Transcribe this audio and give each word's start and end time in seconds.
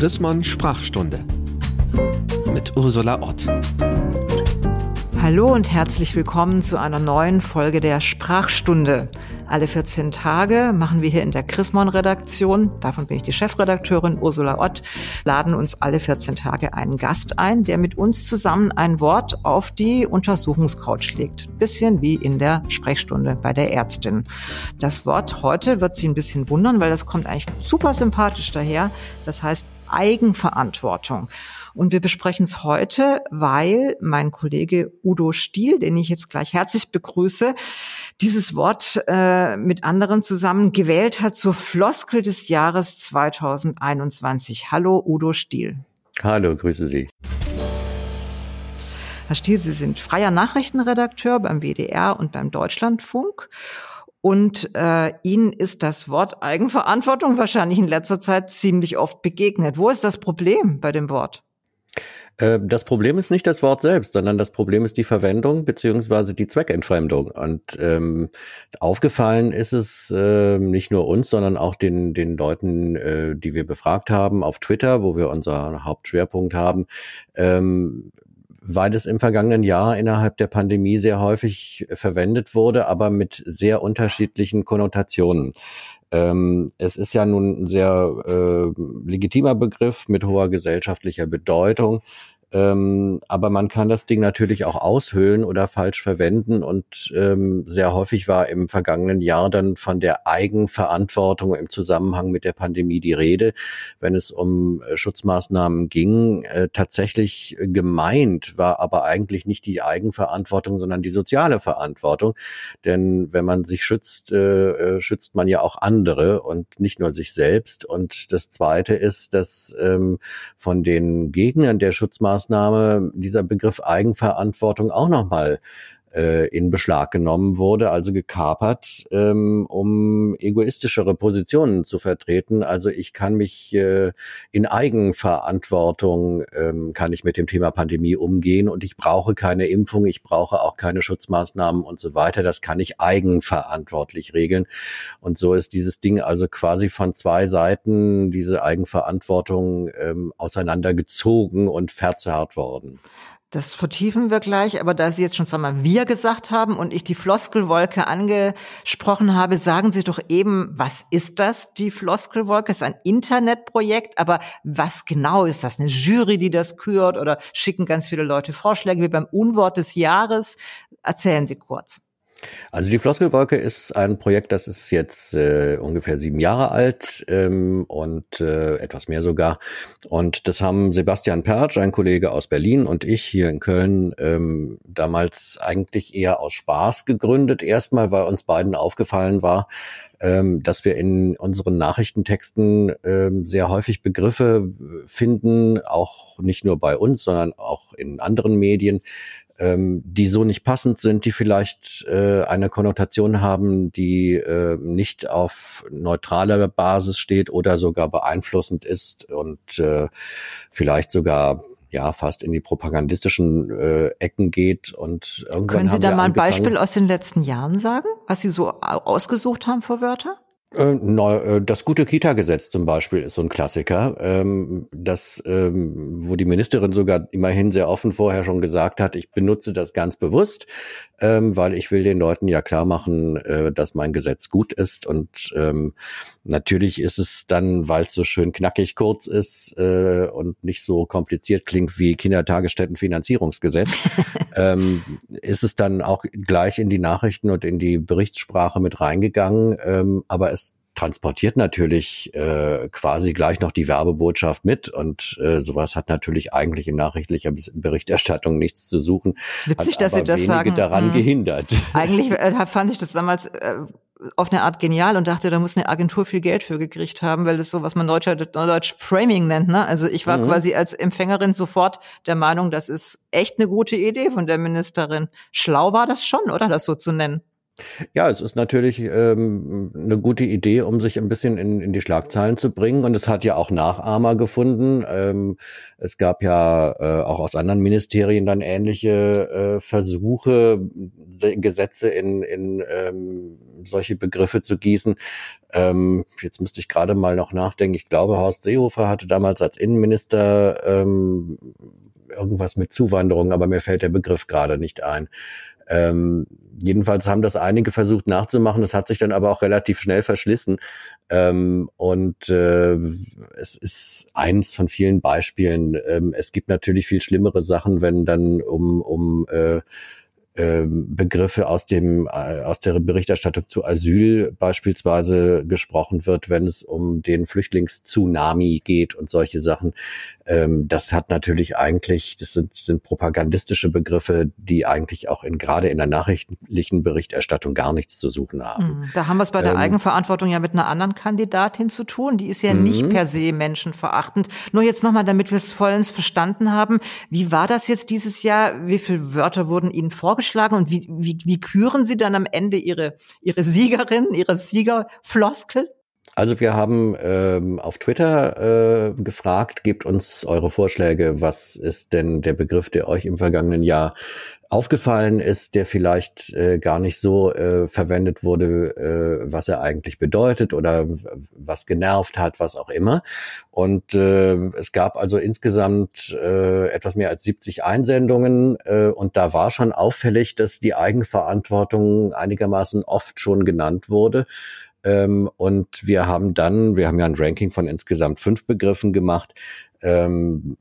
Chrismon 0.00 0.42
Sprachstunde 0.42 1.22
mit 2.54 2.74
Ursula 2.74 3.20
Ott. 3.20 3.46
Hallo 5.20 5.52
und 5.52 5.70
herzlich 5.70 6.16
willkommen 6.16 6.62
zu 6.62 6.80
einer 6.80 6.98
neuen 6.98 7.42
Folge 7.42 7.80
der 7.80 8.00
Sprachstunde. 8.00 9.10
Alle 9.46 9.66
14 9.66 10.10
Tage 10.10 10.72
machen 10.74 11.02
wir 11.02 11.10
hier 11.10 11.22
in 11.22 11.32
der 11.32 11.42
Chrismon-Redaktion, 11.42 12.70
davon 12.80 13.08
bin 13.08 13.18
ich 13.18 13.24
die 13.24 13.34
Chefredakteurin 13.34 14.16
Ursula 14.18 14.58
Ott, 14.58 14.80
laden 15.24 15.52
uns 15.52 15.82
alle 15.82 16.00
14 16.00 16.34
Tage 16.34 16.72
einen 16.72 16.96
Gast 16.96 17.38
ein, 17.38 17.64
der 17.64 17.76
mit 17.76 17.98
uns 17.98 18.24
zusammen 18.24 18.72
ein 18.72 19.00
Wort 19.00 19.44
auf 19.44 19.70
die 19.70 20.06
Untersuchungscouch 20.06 21.12
legt. 21.18 21.58
Bisschen 21.58 22.00
wie 22.00 22.14
in 22.14 22.38
der 22.38 22.62
Sprechstunde 22.68 23.36
bei 23.36 23.52
der 23.52 23.74
Ärztin. 23.74 24.24
Das 24.78 25.04
Wort 25.04 25.42
heute 25.42 25.82
wird 25.82 25.94
Sie 25.94 26.08
ein 26.08 26.14
bisschen 26.14 26.48
wundern, 26.48 26.80
weil 26.80 26.88
das 26.88 27.04
kommt 27.04 27.26
eigentlich 27.26 27.44
super 27.60 27.92
sympathisch 27.92 28.50
daher. 28.50 28.90
Das 29.26 29.42
heißt 29.42 29.66
Eigenverantwortung. 29.92 31.28
Und 31.74 31.92
wir 31.92 32.00
besprechen 32.00 32.44
es 32.44 32.64
heute, 32.64 33.22
weil 33.30 33.96
mein 34.00 34.30
Kollege 34.30 34.92
Udo 35.02 35.32
Stiel, 35.32 35.78
den 35.78 35.96
ich 35.96 36.08
jetzt 36.08 36.30
gleich 36.30 36.52
herzlich 36.52 36.90
begrüße, 36.90 37.54
dieses 38.20 38.54
Wort 38.54 39.02
äh, 39.06 39.56
mit 39.56 39.84
anderen 39.84 40.22
zusammen 40.22 40.72
gewählt 40.72 41.20
hat 41.20 41.36
zur 41.36 41.54
Floskel 41.54 42.22
des 42.22 42.48
Jahres 42.48 42.96
2021. 42.98 44.70
Hallo 44.70 45.02
Udo 45.04 45.32
Stiel. 45.32 45.78
Hallo, 46.22 46.54
grüße 46.54 46.86
Sie. 46.86 47.08
Herr 49.30 49.36
Stiel, 49.36 49.58
Sie 49.58 49.72
sind 49.72 50.00
freier 50.00 50.32
Nachrichtenredakteur 50.32 51.38
beim 51.38 51.62
WDR 51.62 52.18
und 52.18 52.32
beim 52.32 52.50
Deutschlandfunk. 52.50 53.48
Und 54.20 54.70
äh, 54.74 55.12
Ihnen 55.22 55.52
ist 55.52 55.82
das 55.82 56.08
Wort 56.08 56.42
Eigenverantwortung 56.42 57.38
wahrscheinlich 57.38 57.78
in 57.78 57.88
letzter 57.88 58.20
Zeit 58.20 58.50
ziemlich 58.50 58.98
oft 58.98 59.22
begegnet. 59.22 59.78
Wo 59.78 59.88
ist 59.88 60.04
das 60.04 60.18
Problem 60.18 60.80
bei 60.80 60.92
dem 60.92 61.08
Wort? 61.08 61.42
Äh, 62.40 62.58
das 62.62 62.84
Problem 62.84 63.18
ist 63.18 63.30
nicht 63.30 63.46
das 63.46 63.62
Wort 63.62 63.82
selbst, 63.82 64.12
sondern 64.12 64.38
das 64.38 64.50
Problem 64.50 64.84
ist 64.84 64.96
die 64.96 65.04
Verwendung 65.04 65.64
beziehungsweise 65.64 66.34
die 66.34 66.46
Zweckentfremdung. 66.46 67.30
Und 67.30 67.78
ähm, 67.78 68.30
aufgefallen 68.78 69.52
ist 69.52 69.72
es 69.72 70.10
äh, 70.10 70.58
nicht 70.58 70.90
nur 70.90 71.06
uns, 71.06 71.30
sondern 71.30 71.56
auch 71.56 71.74
den, 71.74 72.14
den 72.14 72.36
Leuten, 72.36 72.96
äh, 72.96 73.36
die 73.36 73.54
wir 73.54 73.66
befragt 73.66 74.10
haben 74.10 74.42
auf 74.42 74.58
Twitter, 74.58 75.02
wo 75.02 75.16
wir 75.16 75.28
unser 75.28 75.84
Hauptschwerpunkt 75.84 76.54
haben, 76.54 76.86
ähm, 77.36 78.12
weil 78.62 78.94
es 78.94 79.06
im 79.06 79.20
vergangenen 79.20 79.62
Jahr 79.62 79.96
innerhalb 79.96 80.36
der 80.36 80.46
Pandemie 80.46 80.98
sehr 80.98 81.20
häufig 81.20 81.86
verwendet 81.92 82.54
wurde, 82.54 82.86
aber 82.86 83.10
mit 83.10 83.42
sehr 83.46 83.82
unterschiedlichen 83.82 84.64
Konnotationen. 84.64 85.52
Ähm, 86.12 86.72
es 86.78 86.96
ist 86.96 87.12
ja 87.12 87.24
nun 87.24 87.62
ein 87.62 87.66
sehr 87.68 88.12
äh, 88.26 88.82
legitimer 89.08 89.54
Begriff 89.54 90.08
mit 90.08 90.24
hoher 90.24 90.48
gesellschaftlicher 90.48 91.26
Bedeutung. 91.26 92.00
Ähm, 92.52 93.20
aber 93.28 93.48
man 93.48 93.68
kann 93.68 93.88
das 93.88 94.06
Ding 94.06 94.20
natürlich 94.20 94.64
auch 94.64 94.74
aushöhlen 94.74 95.44
oder 95.44 95.68
falsch 95.68 96.02
verwenden. 96.02 96.64
Und 96.64 97.12
ähm, 97.14 97.64
sehr 97.66 97.94
häufig 97.94 98.26
war 98.26 98.48
im 98.48 98.68
vergangenen 98.68 99.20
Jahr 99.20 99.50
dann 99.50 99.76
von 99.76 100.00
der 100.00 100.26
Eigenverantwortung 100.26 101.54
im 101.54 101.70
Zusammenhang 101.70 102.30
mit 102.32 102.44
der 102.44 102.52
Pandemie 102.52 102.98
die 103.00 103.12
Rede, 103.12 103.52
wenn 104.00 104.16
es 104.16 104.32
um 104.32 104.82
äh, 104.82 104.96
Schutzmaßnahmen 104.96 105.88
ging. 105.88 106.42
Äh, 106.44 106.68
tatsächlich 106.72 107.56
gemeint 107.60 108.58
war 108.58 108.80
aber 108.80 109.04
eigentlich 109.04 109.46
nicht 109.46 109.64
die 109.66 109.80
Eigenverantwortung, 109.80 110.80
sondern 110.80 111.02
die 111.02 111.10
soziale 111.10 111.60
Verantwortung. 111.60 112.34
Denn 112.84 113.32
wenn 113.32 113.44
man 113.44 113.64
sich 113.64 113.84
schützt, 113.84 114.32
äh, 114.32 114.96
äh 114.96 115.00
schützt 115.00 115.36
man 115.36 115.46
ja 115.46 115.60
auch 115.60 115.76
andere 115.80 116.42
und 116.42 116.80
nicht 116.80 116.98
nur 116.98 117.14
sich 117.14 117.32
selbst. 117.32 117.84
Und 117.84 118.32
das 118.32 118.50
Zweite 118.50 118.94
ist, 118.94 119.34
dass 119.34 119.74
ähm, 119.80 120.18
von 120.56 120.82
den 120.82 121.30
Gegnern 121.30 121.78
der 121.78 121.92
Schutzmaßnahmen 121.92 122.39
Maßnahme 122.40 123.10
dieser 123.14 123.42
Begriff 123.42 123.80
Eigenverantwortung 123.80 124.90
auch 124.90 125.08
nochmal 125.08 125.60
äh, 126.14 126.48
in 126.48 126.70
Beschlag 126.70 127.10
genommen 127.10 127.58
wurde, 127.58 127.90
also 127.90 128.12
gekapert, 128.12 129.04
ähm, 129.10 129.66
um 129.68 130.34
egoistischere 130.38 131.14
Positionen 131.14 131.84
zu 131.84 131.98
vertreten. 131.98 132.62
Also 132.62 132.88
ich 132.88 133.12
kann 133.12 133.34
mich 133.34 133.74
äh, 133.74 134.12
in 134.50 134.66
Eigenverantwortung, 134.66 136.44
ähm, 136.54 136.92
kann 136.92 137.12
ich 137.12 137.24
mit 137.24 137.36
dem 137.36 137.46
Thema 137.46 137.70
Pandemie 137.70 138.16
umgehen 138.16 138.68
und 138.68 138.84
ich 138.84 138.96
brauche 138.96 139.34
keine 139.34 139.66
Impfung, 139.66 140.06
ich 140.06 140.22
brauche 140.22 140.60
auch 140.60 140.76
keine 140.76 141.02
Schutzmaßnahmen 141.02 141.82
und 141.82 142.00
so 142.00 142.14
weiter. 142.14 142.42
Das 142.42 142.60
kann 142.60 142.80
ich 142.80 143.00
eigenverantwortlich 143.00 144.34
regeln. 144.34 144.66
Und 145.20 145.38
so 145.38 145.54
ist 145.54 145.72
dieses 145.72 146.00
Ding 146.00 146.20
also 146.20 146.48
quasi 146.48 146.88
von 146.88 147.14
zwei 147.14 147.46
Seiten, 147.46 148.30
diese 148.30 148.62
Eigenverantwortung 148.62 149.90
ähm, 149.98 150.32
auseinandergezogen 150.36 151.68
und 151.68 151.92
verzerrt 151.92 152.56
worden. 152.56 153.00
Das 153.50 153.74
vertiefen 153.74 154.30
wir 154.30 154.38
gleich, 154.38 154.80
aber 154.80 154.94
da 154.94 155.10
Sie 155.10 155.22
jetzt 155.22 155.34
schon 155.34 155.46
einmal 155.52 155.82
wir 155.82 156.04
gesagt 156.04 156.52
haben 156.52 156.78
und 156.78 156.92
ich 156.94 157.02
die 157.02 157.16
Floskelwolke 157.16 158.06
angesprochen 158.06 159.34
habe, 159.34 159.56
sagen 159.56 159.90
Sie 159.90 160.04
doch 160.04 160.20
eben, 160.28 160.70
was 160.72 161.04
ist 161.10 161.40
das, 161.40 161.74
die 161.74 161.90
Floskelwolke? 161.90 162.70
Es 162.70 162.78
ist 162.78 162.84
ein 162.84 162.94
Internetprojekt, 163.02 164.18
aber 164.18 164.38
was 164.62 165.04
genau 165.04 165.46
ist 165.46 165.64
das? 165.64 165.80
Eine 165.80 165.88
Jury, 165.88 166.38
die 166.38 166.50
das 166.50 166.76
kürt 166.76 167.16
oder 167.16 167.38
schicken 167.52 167.86
ganz 167.86 168.06
viele 168.06 168.22
Leute 168.22 168.52
Vorschläge 168.52 169.02
wie 169.02 169.08
beim 169.08 169.26
Unwort 169.32 169.78
des 169.78 169.96
Jahres? 169.96 170.56
Erzählen 171.02 171.44
Sie 171.44 171.56
kurz. 171.56 172.02
Also 172.72 172.90
die 172.90 172.98
Floskelwolke 172.98 173.56
ist 173.56 173.94
ein 173.96 174.18
Projekt, 174.18 174.52
das 174.52 174.68
ist 174.68 174.90
jetzt 174.90 175.34
äh, 175.34 175.78
ungefähr 175.80 176.18
sieben 176.18 176.40
Jahre 176.40 176.70
alt 176.70 177.24
ähm, 177.28 177.84
und 177.88 178.40
äh, 178.40 178.76
etwas 178.76 179.08
mehr 179.08 179.22
sogar. 179.22 179.58
Und 180.08 180.48
das 180.48 180.60
haben 180.60 180.92
Sebastian 180.92 181.42
Pertsch, 181.42 181.78
ein 181.78 181.92
Kollege 181.92 182.30
aus 182.30 182.46
Berlin, 182.46 182.86
und 182.86 183.04
ich 183.04 183.24
hier 183.24 183.48
in 183.48 183.60
Köln 183.60 184.14
ähm, 184.18 184.78
damals 184.84 185.58
eigentlich 185.60 186.14
eher 186.14 186.40
aus 186.40 186.52
Spaß 186.52 187.04
gegründet. 187.04 187.62
Erstmal, 187.62 188.10
weil 188.10 188.24
uns 188.24 188.42
beiden 188.42 188.74
aufgefallen 188.74 189.42
war, 189.42 189.68
ähm, 190.20 190.62
dass 190.62 190.84
wir 190.84 190.96
in 190.96 191.36
unseren 191.36 191.78
Nachrichtentexten 191.78 192.94
ähm, 193.04 193.46
sehr 193.46 193.68
häufig 193.68 194.02
Begriffe 194.02 194.70
finden, 195.06 195.80
auch 195.80 196.38
nicht 196.38 196.64
nur 196.64 196.78
bei 196.78 196.96
uns, 196.96 197.24
sondern 197.24 197.54
auch 197.54 197.94
in 197.94 198.20
anderen 198.20 198.56
Medien, 198.56 199.00
ähm, 199.60 200.02
die 200.04 200.26
so 200.26 200.42
nicht 200.42 200.64
passend 200.64 200.98
sind, 200.98 201.24
die 201.26 201.32
vielleicht 201.32 202.04
äh, 202.08 202.42
eine 202.44 202.68
Konnotation 202.68 203.40
haben, 203.40 203.92
die 203.92 204.34
äh, 204.34 204.76
nicht 204.80 205.28
auf 205.28 205.84
neutraler 205.90 206.66
Basis 206.66 207.18
steht 207.18 207.50
oder 207.50 207.76
sogar 207.76 208.08
beeinflussend 208.08 208.84
ist 208.84 209.30
und 209.30 209.78
äh, 209.78 210.08
vielleicht 210.70 211.12
sogar 211.12 211.62
ja 211.90 212.12
fast 212.12 212.42
in 212.42 212.52
die 212.52 212.60
propagandistischen 212.60 213.70
äh, 213.70 214.08
Ecken 214.18 214.50
geht 214.50 214.92
und 214.92 215.44
irgendwann 215.46 215.66
Können 215.66 215.88
Sie 215.88 216.00
da 216.00 216.14
mal 216.14 216.24
ein 216.24 216.32
Beispiel 216.32 216.76
aus 216.76 216.92
den 216.92 217.06
letzten 217.06 217.42
Jahren 217.42 217.78
sagen, 217.78 218.08
was 218.26 218.40
Sie 218.40 218.50
so 218.50 218.70
ausgesucht 218.70 219.66
haben 219.66 219.82
für 219.82 220.00
Wörter? 220.00 220.38
Äh, 220.76 220.92
äh, 220.92 221.60
das 221.60 221.84
gute 221.84 222.04
Kita-Gesetz 222.04 222.70
zum 222.70 222.86
Beispiel 222.86 223.20
ist 223.20 223.34
so 223.34 223.42
ein 223.42 223.48
Klassiker, 223.48 224.16
ähm, 224.20 224.86
das, 224.92 225.42
ähm, 225.44 226.28
wo 226.28 226.36
die 226.36 226.44
Ministerin 226.44 226.92
sogar 226.92 227.26
immerhin 227.32 227.72
sehr 227.72 227.88
offen 227.88 228.12
vorher 228.12 228.44
schon 228.44 228.60
gesagt 228.60 229.00
hat, 229.00 229.16
ich 229.16 229.32
benutze 229.32 229.72
das 229.72 229.92
ganz 229.92 230.16
bewusst, 230.16 230.66
ähm, 231.20 231.56
weil 231.56 231.74
ich 231.74 231.90
will 231.90 232.04
den 232.04 232.20
Leuten 232.20 232.46
ja 232.46 232.62
klar 232.62 232.84
machen, 232.84 233.36
äh, 233.36 233.72
dass 233.72 233.96
mein 233.96 234.12
Gesetz 234.12 234.48
gut 234.48 234.72
ist. 234.72 235.06
Und 235.06 235.28
natürlich 236.44 237.00
ist 237.00 237.18
es 237.18 237.46
dann, 237.46 237.88
weil 237.88 238.04
es 238.04 238.14
so 238.14 238.24
schön 238.24 238.52
knackig 238.52 238.94
kurz 238.94 239.26
ist 239.26 239.76
und 239.78 240.62
nicht 240.64 240.82
so 240.82 241.06
kompliziert 241.06 241.66
klingt 241.66 241.98
wie 241.98 242.14
Kindertagesstättenfinanzierungsgesetz, 242.14 243.90
ist 245.42 245.62
es 245.62 245.74
dann 245.74 246.02
auch 246.02 246.24
gleich 246.32 246.78
in 246.78 246.88
die 246.88 246.98
Nachrichten 246.98 247.50
und 247.50 247.64
in 247.64 247.78
die 247.78 247.98
Berichtssprache 247.98 248.80
mit 248.80 249.00
reingegangen. 249.00 250.24
aber 250.28 250.52
es 250.52 250.59
transportiert 251.00 251.56
natürlich 251.56 252.30
äh, 252.34 252.90
quasi 252.92 253.32
gleich 253.32 253.60
noch 253.60 253.72
die 253.72 253.88
Werbebotschaft 253.88 254.66
mit 254.66 254.90
und 254.90 255.38
äh, 255.42 255.62
sowas 255.62 255.96
hat 255.96 256.10
natürlich 256.10 256.52
eigentlich 256.52 256.88
in 256.88 256.96
nachrichtlicher 256.96 257.52
Berichterstattung 257.72 258.58
nichts 258.58 258.86
zu 258.86 259.00
suchen. 259.00 259.32
Es 259.38 259.60
ist 259.60 259.68
witzig, 259.68 259.96
dass 259.96 260.12
Sie 260.12 260.24
das 260.24 260.44
sagen. 260.44 260.74
daran 260.74 261.06
hm. 261.06 261.12
gehindert. 261.14 261.68
Eigentlich 261.94 262.32
äh, 262.32 262.66
fand 262.66 262.90
ich 262.90 262.98
das 262.98 263.12
damals 263.12 263.46
äh, 263.46 263.76
auf 264.36 264.52
eine 264.52 264.62
Art 264.62 264.78
genial 264.78 265.16
und 265.16 265.26
dachte, 265.26 265.48
da 265.48 265.58
muss 265.58 265.74
eine 265.74 265.88
Agentur 265.88 266.26
viel 266.26 266.42
Geld 266.42 266.62
für 266.62 266.78
gekriegt 266.78 267.22
haben, 267.22 267.46
weil 267.46 267.56
das 267.56 267.70
so, 267.70 267.80
was 267.80 267.94
man 267.94 268.06
Deutsch, 268.06 268.28
Deutsch 268.52 268.94
Framing 268.98 269.46
nennt. 269.46 269.68
Ne? 269.68 269.86
Also 269.86 270.06
ich 270.06 270.26
war 270.26 270.36
mhm. 270.36 270.48
quasi 270.48 270.74
als 270.74 270.92
Empfängerin 270.92 271.54
sofort 271.54 271.98
der 272.26 272.34
Meinung, 272.34 272.70
das 272.70 272.90
ist 272.90 273.20
echt 273.30 273.58
eine 273.58 273.68
gute 273.68 273.96
Idee 273.96 274.28
von 274.28 274.46
der 274.46 274.58
Ministerin. 274.58 275.28
Schlau 275.50 275.94
war 275.94 276.06
das 276.06 276.26
schon, 276.26 276.50
oder 276.50 276.68
das 276.68 276.84
so 276.84 276.94
zu 276.94 277.10
nennen? 277.10 277.40
Ja, 278.14 278.28
es 278.28 278.40
ist 278.40 278.56
natürlich 278.56 278.98
ähm, 279.00 279.92
eine 279.94 280.18
gute 280.18 280.44
Idee, 280.44 280.82
um 280.82 281.00
sich 281.00 281.18
ein 281.18 281.28
bisschen 281.28 281.56
in, 281.56 281.80
in 281.80 281.92
die 281.92 282.00
Schlagzeilen 282.00 282.56
zu 282.56 282.70
bringen. 282.70 283.04
Und 283.04 283.14
es 283.14 283.28
hat 283.28 283.44
ja 283.44 283.56
auch 283.56 283.70
Nachahmer 283.70 284.36
gefunden. 284.36 285.04
Ähm, 285.08 285.56
es 285.98 286.18
gab 286.18 286.42
ja 286.42 286.92
äh, 286.98 287.22
auch 287.22 287.40
aus 287.40 287.54
anderen 287.54 287.80
Ministerien 287.80 288.46
dann 288.46 288.60
ähnliche 288.60 289.50
äh, 289.50 289.80
Versuche, 289.80 290.80
Gesetze 291.38 292.08
in, 292.08 292.42
in 292.42 292.84
ähm, 292.88 293.58
solche 293.84 294.16
Begriffe 294.16 294.62
zu 294.62 294.76
gießen. 294.76 295.14
Ähm, 295.72 296.24
jetzt 296.42 296.60
müsste 296.60 296.80
ich 296.80 296.88
gerade 296.88 297.14
mal 297.14 297.36
noch 297.36 297.52
nachdenken. 297.52 297.94
Ich 297.94 298.08
glaube, 298.08 298.36
Horst 298.36 298.64
Seehofer 298.64 299.08
hatte 299.08 299.26
damals 299.26 299.62
als 299.62 299.76
Innenminister 299.76 300.84
ähm, 300.84 301.58
irgendwas 302.28 302.76
mit 302.76 302.92
Zuwanderung, 302.92 303.52
aber 303.52 303.66
mir 303.66 303.80
fällt 303.80 304.02
der 304.02 304.08
Begriff 304.08 304.46
gerade 304.46 304.78
nicht 304.78 305.02
ein. 305.02 305.28
Ähm, 305.90 306.46
jedenfalls 306.78 307.26
haben 307.26 307.42
das 307.42 307.56
einige 307.56 307.90
versucht 307.90 308.28
nachzumachen. 308.28 308.80
Das 308.80 308.94
hat 308.94 309.08
sich 309.08 309.18
dann 309.18 309.32
aber 309.32 309.50
auch 309.50 309.60
relativ 309.60 310.00
schnell 310.00 310.22
verschlissen. 310.22 310.78
Ähm, 311.28 311.90
und 311.96 312.48
äh, 312.48 312.96
es 313.56 313.76
ist 313.76 314.26
eins 314.32 314.74
von 314.74 314.88
vielen 314.88 315.20
Beispielen. 315.20 316.00
Ähm, 316.06 316.32
es 316.36 316.52
gibt 316.52 316.68
natürlich 316.68 317.06
viel 317.08 317.20
schlimmere 317.20 317.60
Sachen, 317.60 318.00
wenn 318.00 318.24
dann 318.24 318.62
um, 318.62 319.02
um 319.02 319.46
äh, 319.50 319.80
Begriffe 320.56 321.68
aus 321.68 321.86
dem 321.86 322.26
äh, 322.26 322.62
aus 322.62 322.80
der 322.80 322.98
Berichterstattung 322.98 323.68
zu 323.68 323.84
Asyl 323.84 324.52
beispielsweise 324.58 325.64
gesprochen 325.64 326.26
wird, 326.26 326.50
wenn 326.50 326.66
es 326.66 326.82
um 326.82 327.22
den 327.22 327.46
Flüchtlingstsunami 327.46 328.82
geht 328.84 329.14
und 329.14 329.30
solche 329.30 329.60
Sachen. 329.60 329.92
Ähm, 330.46 330.88
das 330.88 331.12
hat 331.12 331.30
natürlich 331.30 331.76
eigentlich, 331.76 332.36
das 332.36 332.52
sind, 332.52 332.76
sind 332.76 333.04
propagandistische 333.04 333.90
Begriffe, 333.90 334.50
die 334.56 334.86
eigentlich 334.86 335.28
auch 335.28 335.44
in 335.44 335.56
gerade 335.56 335.88
in 335.88 335.98
der 335.98 336.08
nachrichtlichen 336.08 337.04
Berichterstattung 337.04 337.74
gar 337.74 337.92
nichts 337.92 338.18
zu 338.18 338.28
suchen 338.28 338.64
haben. 338.64 338.84
Mhm. 338.84 339.10
Da 339.14 339.28
haben 339.28 339.36
wir 339.36 339.44
es 339.44 339.52
bei 339.52 339.62
der 339.62 339.72
ähm, 339.72 339.78
Eigenverantwortung 339.78 340.50
ja 340.50 340.58
mit 340.58 340.72
einer 340.72 340.88
anderen 340.88 341.14
Kandidatin 341.14 341.90
zu 341.90 342.02
tun. 342.02 342.38
Die 342.38 342.48
ist 342.48 342.62
ja 342.62 342.74
nicht 342.74 343.02
mhm. 343.02 343.10
per 343.10 343.24
se 343.24 343.52
menschenverachtend. 343.52 344.48
Nur 344.72 344.82
jetzt 344.82 345.04
nochmal, 345.04 345.24
damit 345.24 345.52
wir 345.52 345.56
es 345.56 345.70
vollends 345.70 346.10
verstanden 346.10 346.72
haben. 346.72 346.98
Wie 347.30 347.52
war 347.52 347.68
das 347.68 347.86
jetzt 347.86 348.10
dieses 348.10 348.42
Jahr? 348.42 348.88
Wie 348.88 348.98
viele 348.98 349.36
Wörter 349.36 349.68
wurden 349.68 349.92
Ihnen 349.92 350.10
vorgestellt? 350.10 350.39
Vorgeschlagen 350.40 350.76
und 350.76 350.90
wie, 350.90 351.06
wie, 351.08 351.38
wie 351.44 351.60
küren 351.60 352.04
Sie 352.04 352.16
dann 352.16 352.34
am 352.34 352.46
Ende 352.50 352.76
Ihre, 352.76 353.16
Ihre 353.42 353.62
Siegerin, 353.62 354.28
Ihre 354.32 354.56
Siegerfloskel? 354.56 355.90
Also 356.34 356.58
wir 356.60 356.74
haben 356.74 357.16
ähm, 357.22 357.78
auf 357.78 357.98
Twitter 357.98 359.10
äh, 359.10 359.22
gefragt, 359.22 359.84
gebt 359.84 360.06
uns 360.06 360.44
eure 360.46 360.70
Vorschläge, 360.70 361.40
was 361.40 361.76
ist 361.76 362.12
denn 362.12 362.40
der 362.40 362.54
Begriff, 362.54 362.88
der 362.88 363.08
euch 363.08 363.26
im 363.26 363.36
vergangenen 363.36 363.82
Jahr 363.82 364.14
aufgefallen 364.70 365.40
ist, 365.40 365.74
der 365.74 365.84
vielleicht 365.84 366.52
äh, 366.52 366.78
gar 366.78 367.00
nicht 367.00 367.20
so 367.20 367.52
äh, 367.52 367.88
verwendet 367.88 368.44
wurde, 368.44 368.96
äh, 368.96 369.52
was 369.52 369.66
er 369.66 369.82
eigentlich 369.82 370.20
bedeutet 370.20 370.72
oder 370.72 371.06
was 371.56 371.86
genervt 371.86 372.38
hat, 372.38 372.60
was 372.60 372.76
auch 372.76 372.88
immer. 372.88 373.22
Und 373.72 374.14
äh, 374.14 374.54
es 374.76 374.92
gab 374.92 375.16
also 375.16 375.38
insgesamt 375.38 376.36
äh, 376.40 376.86
etwas 376.88 377.16
mehr 377.16 377.30
als 377.30 377.42
70 377.42 377.82
Einsendungen 377.82 378.78
äh, 378.84 379.08
und 379.08 379.36
da 379.36 379.52
war 379.52 379.72
schon 379.72 379.90
auffällig, 379.92 380.54
dass 380.54 380.78
die 380.78 380.94
Eigenverantwortung 380.94 382.32
einigermaßen 382.32 383.02
oft 383.02 383.40
schon 383.40 383.64
genannt 383.64 384.08
wurde. 384.08 384.46
Ähm, 385.02 385.50
und 385.56 386.06
wir 386.06 386.28
haben 386.28 386.54
dann, 386.54 386.94
wir 386.94 387.08
haben 387.08 387.18
ja 387.18 387.26
ein 387.26 387.34
Ranking 387.34 387.72
von 387.72 387.88
insgesamt 387.88 388.38
fünf 388.38 388.64
Begriffen 388.66 389.12
gemacht. 389.12 389.52
Ähm, 390.00 390.76